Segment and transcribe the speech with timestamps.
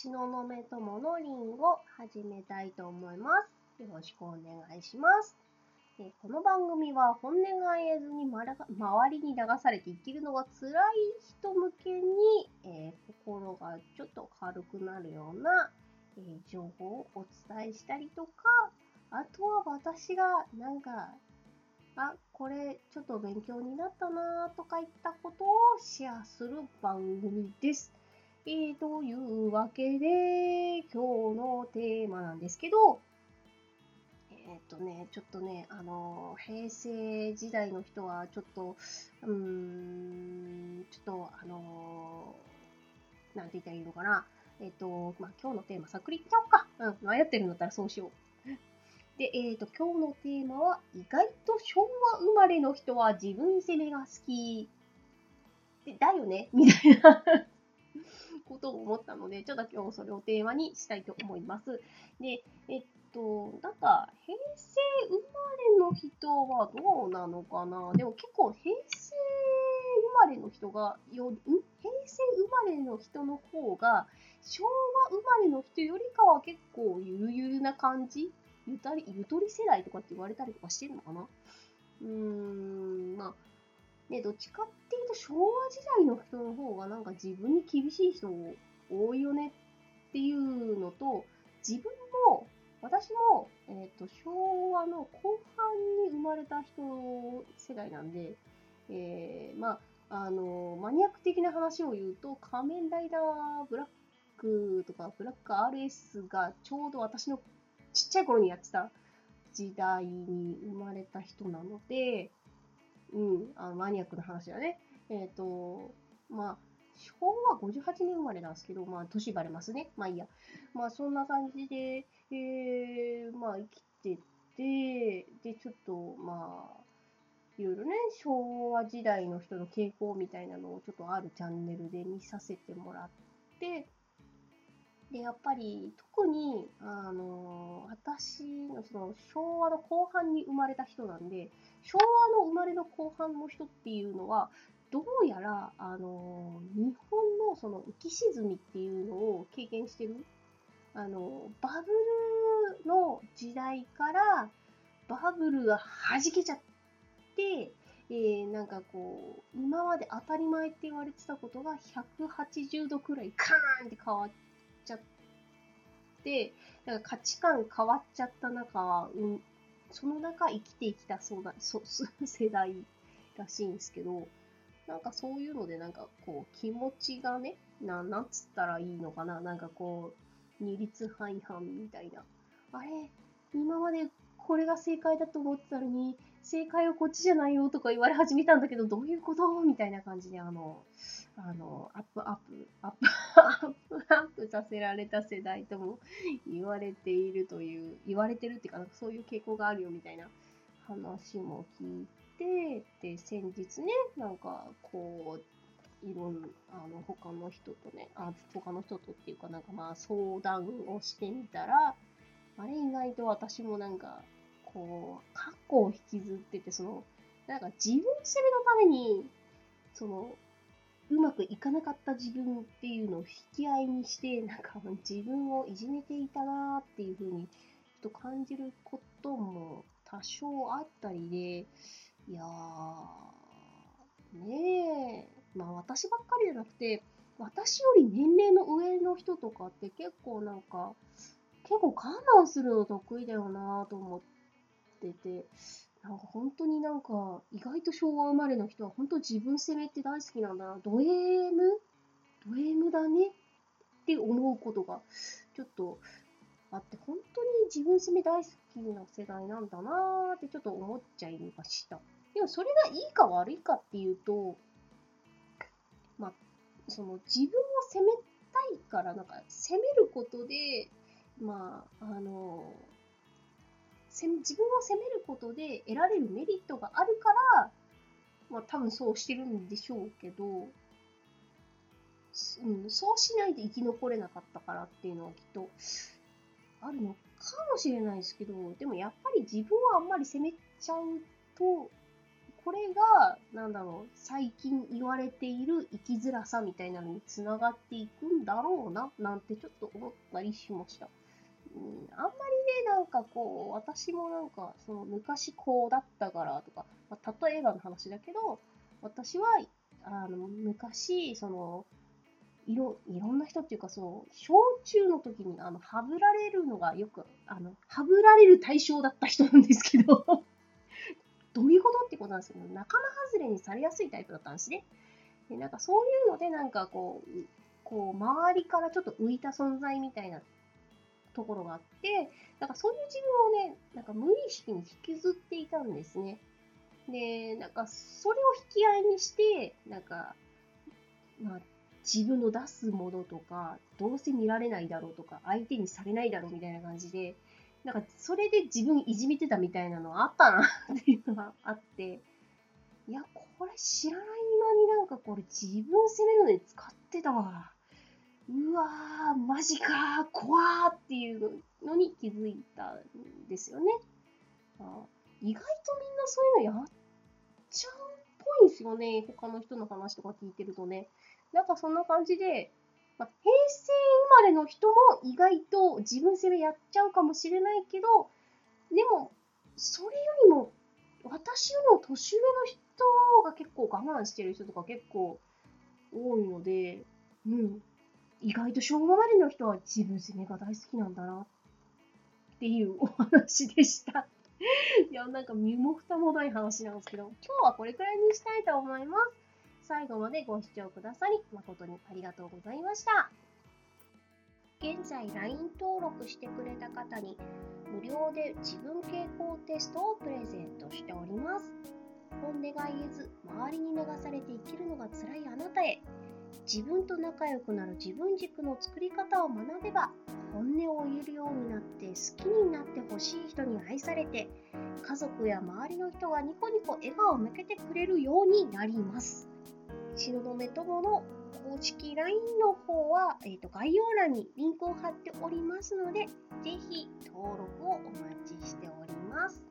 [0.00, 3.30] 東雲友のリンを始めたいと思いま
[3.76, 3.82] す。
[3.82, 4.38] よろしくお願
[4.78, 5.36] いします。
[5.98, 10.74] えこの番組は本音が言えずに周りに流されて生きるのが辛い
[11.40, 12.06] 人向けに、
[12.64, 15.68] えー、心がちょっと軽くなるような、
[16.16, 18.30] えー、情報をお伝えしたりとか、
[19.10, 21.10] あとは私がなんか、
[21.96, 25.48] あ、これちょっと勉強になったなとかいったことを
[25.82, 27.92] シェアする番組です。
[28.46, 33.00] えー、というわけで、今日のテーマなんですけど、
[34.30, 38.76] えっ、ー、とね、ちょっとね、あの、平成時代の人は、ちょっと、
[39.22, 42.34] うーん、ちょっと、あの、
[43.34, 44.24] なんて言ったらいいのかな。
[44.60, 46.66] えっ、と、まあ、今日のテーマ、さっくりいっちゃおうか。
[46.78, 48.10] うん、迷ってるんだったらそうしよ
[48.46, 48.48] う。
[49.18, 51.82] で、えっ、と、今日のテーマは、意外と昭
[52.12, 54.68] 和生まれの人は自分責めが好き。
[55.84, 57.46] で、だよねみたいな
[58.48, 61.80] ことを思ったので、ちょっと今日それをテーマにしたいと思います。
[62.20, 65.20] で、えっと、なんか、平成生ま
[65.58, 67.92] れの人はどうなのかな？
[67.94, 69.14] でも結構平成
[70.24, 74.06] 生まれの人がよ、平成生まれの人の方が、
[74.42, 74.70] 昭和
[75.10, 78.30] 生まれの人よりかは結構ゆるゆるな感じ？
[78.66, 81.26] ゆ、とり世代とかって言われたりとかしてるのかな？
[82.02, 82.57] うーん、
[84.08, 88.28] ね、どっちかっていうと昭和時代の人の方がなんか自分に厳しい人
[88.90, 89.52] 多いよね
[90.08, 91.24] っていうのと、
[91.66, 91.92] 自分
[92.28, 92.46] も、
[92.80, 98.36] 私も、えっ、ー、と、昭和の後半に生まれた人世代なんで、
[98.88, 99.78] えー、まあ、
[100.10, 103.86] あの、マニアック的な話を言うと、仮面ライダーブラッ
[104.38, 107.40] クとか、ブラック RS がちょうど私の
[107.92, 108.90] ちっちゃい頃にやってた
[109.52, 112.30] 時代に生まれた人なので、
[113.12, 114.78] うん、あのマニアックな話だね。
[115.10, 115.94] えっ、ー、と、
[116.30, 116.56] まあ、
[116.96, 117.14] 昭
[117.50, 119.88] 和58年生まれなんですけど、まあ、年バレますね。
[119.96, 120.26] まあいいや。
[120.74, 124.18] まあ、そんな感じで、えー、まあ、生きて
[124.56, 126.80] て、で、ちょっと、まあ、
[127.56, 133.08] いろいろね、昭和時代の人の傾向みたいなのをちょっとあるチャンネルで見させてもらっ
[133.58, 133.86] て、
[135.10, 137.67] で、やっぱり、特に、あの、私の
[138.82, 141.50] その昭和の後半に生まれた人なんで、
[141.82, 144.50] 昭和の生まれの後半の人っていうのは、
[144.90, 150.24] どうやら、あの、日本のその浮き沈みっていうのを経験してる。
[150.94, 151.92] あの、バブ
[152.84, 154.50] ルの時代から、
[155.08, 155.78] バブルが
[156.10, 156.58] 弾けちゃっ
[157.36, 157.72] て、
[158.10, 161.78] えー、なんかこう、今まで当たり前って言われてたことが
[162.18, 164.30] 180度くらいカーンって変わっ
[164.86, 165.17] ちゃって、
[166.84, 169.40] なんか価値観変わっちゃった中、うん、
[169.92, 171.82] その中生きてきたそうだ、そう
[172.26, 172.74] 世代
[173.36, 174.26] らしいんですけど、
[174.86, 180.12] なんかそういうのでなんかこう気持ちがね、な、なんつったらいいのかな、なんかこ
[180.60, 182.24] う、二律背反みたいな。
[182.72, 183.10] あれ、
[183.54, 184.08] 今まで
[184.38, 189.60] これが正解だと思ってたのに、正解はこっちじゃないよとか言われ始めたんだけど、どういうこと？
[189.60, 190.82] みたいな感じで、あの、
[191.36, 193.06] あの、アップ、アップ、アップ
[194.58, 195.98] アップさせられた世代とも
[196.46, 200.28] 言われているという、言われてるっていうか、なんかそういう傾向があるよみたいな
[200.86, 202.06] 話も聞い
[202.38, 211.94] て、で、先日ね、なんか、こう、いろんな、あの、他の人とね、あ、他の人とっていうか、なんかまあ相談をしてみたら、
[212.58, 214.22] あれ意外と私もなんか、
[214.64, 217.04] こう、過去を引きずってて、その、
[217.46, 219.26] なんか自分責めのために、
[219.94, 220.34] その、
[221.10, 231.66] うまくいかなかった自分っていうのを引き合いにして、なんか 自分をいじめていたなっていうふうに、ちょっと感じることも多少あったりで、
[232.28, 237.02] いやー、ねえ、まあ私ばっかりじゃなくて、
[237.38, 240.94] 私より年齢の上の人とかって結構なんか、
[241.62, 241.92] 結構我
[242.42, 244.20] 慢するの得意だよなと思っ
[245.00, 245.46] てて、
[246.02, 250.78] なんか本当になんか、意外と昭和生まれの人は本当自分責めって大好きなんだな。
[250.82, 251.08] ド M?
[252.46, 253.28] ド M だね？
[253.28, 253.30] っ
[254.06, 255.00] て思うことが
[255.54, 255.98] ちょっと
[256.70, 261.98] あって、本当に自分責め大好きな世代なんだなーってちょっと思っちゃいました。
[262.32, 264.56] でもそれがいいか悪いかっていうと、
[266.18, 266.32] まあ、
[266.86, 267.52] その自分を
[267.90, 270.88] 責めたいから、なんか責めることで、
[271.40, 272.72] まあ、あの、
[274.26, 277.70] 自分を責めることで得られるメリットがあるから、
[278.50, 280.46] まあ多分そうしてるんでしょうけど、う
[282.86, 285.68] ん、そうしないで生き残れなかったからっていうのはきっと
[286.80, 287.14] あるのか
[287.72, 291.20] もしれないですけど、でもやっぱり自分をあんまり責めちゃう
[291.56, 291.90] と、
[292.64, 301.08] これが、なんだろう、最近言われている生きづらさみたいなのにつながっていくんだろうな、なんてちょっと思ったりしました。
[302.16, 308.60] あんまりね、なんかこう、私もなんか、その昔こうだったからとか、まあ、例えばの話だけど、
[309.02, 309.46] 私は、
[310.04, 311.86] あの、昔、その、
[312.66, 314.54] いろ、いろんな人っていうか、その、小
[314.84, 320.24] 中の時に、あの、はぶられるのがよく、あの、はぶられる対象だった人なんですけど、
[321.54, 324.84] どういうことってことなんですけど、仲間外れにされやすいタイプだったんですね。
[325.48, 327.30] で、なんかそういうので、なんかこう、
[327.84, 330.42] こう、周りからちょっと浮いた存在みたいな
[331.38, 333.18] ところがあって、なんかそういう自
[333.54, 336.38] 分をね、なんか無意識に引きずっていたんですね。
[337.08, 340.34] で、なんかそれを引き合いにして、なんか、
[341.40, 341.60] まあ、
[342.02, 347.36] 自分の出すものとか、どうせ見られないだろうとか、相手にされないだろうみたいな感じで、
[347.84, 350.62] なんかそれで自分いじめてたみたいなのあったな
[350.92, 352.20] っていうのがあって、
[353.06, 357.72] いや、これ知らない間になんかこれ自分責めるのに使ってたわ。
[358.50, 363.00] うわー、マジか、怖ーっていうのに気づいたん
[363.48, 363.84] ですよね。
[365.40, 366.90] 意外とみんなそういうのやっ
[367.70, 369.24] ちゃうっぽいんですよね。
[369.26, 371.08] 他の人の話とか聞いてるとね。
[371.52, 372.70] なんかそんな感じで、
[373.18, 373.92] ま、平成
[374.40, 378.28] 生まれの人も意外と自分責めやっちゃうかもしれないけど、
[378.94, 379.32] でも、
[379.76, 380.72] それよりも、
[381.24, 382.78] 私よりも年上の人
[383.44, 385.38] が結構我慢してる人とか結構
[386.12, 387.04] 多いので、
[387.46, 387.82] うん。
[388.42, 391.46] 意外と昭和までの人は自分責めが大好きなんだなっ
[392.60, 394.26] ていうお話でした。
[395.10, 399.48] いや、なんか身も蓋もない話なんですけど、今日はこれくらいにしたいと思います。
[399.84, 403.30] 最後までご視聴くださり誠にありがとうございました。
[404.80, 407.36] 現在 LINE 登録してくれた方に
[407.92, 411.72] 無料で自分傾向テストをプレゼントしております。
[412.42, 416.00] 本音が言えず周りに流されて生きるのが辛いあなたへ
[416.62, 420.10] 自分と仲良くなる自分軸の作り方を学べば
[420.52, 424.48] 本音を言えるようになって好きになってほしい人に愛されて
[425.02, 429.48] 家族や周りの人がニコニコ笑顔を向けてくれるようになります。
[430.16, 431.24] 東雲友の
[431.70, 436.26] 公式 LINE の方は、えー、と概要欄にリンクを貼っておりますので、
[436.64, 439.62] ぜひ登録をお待ちしております。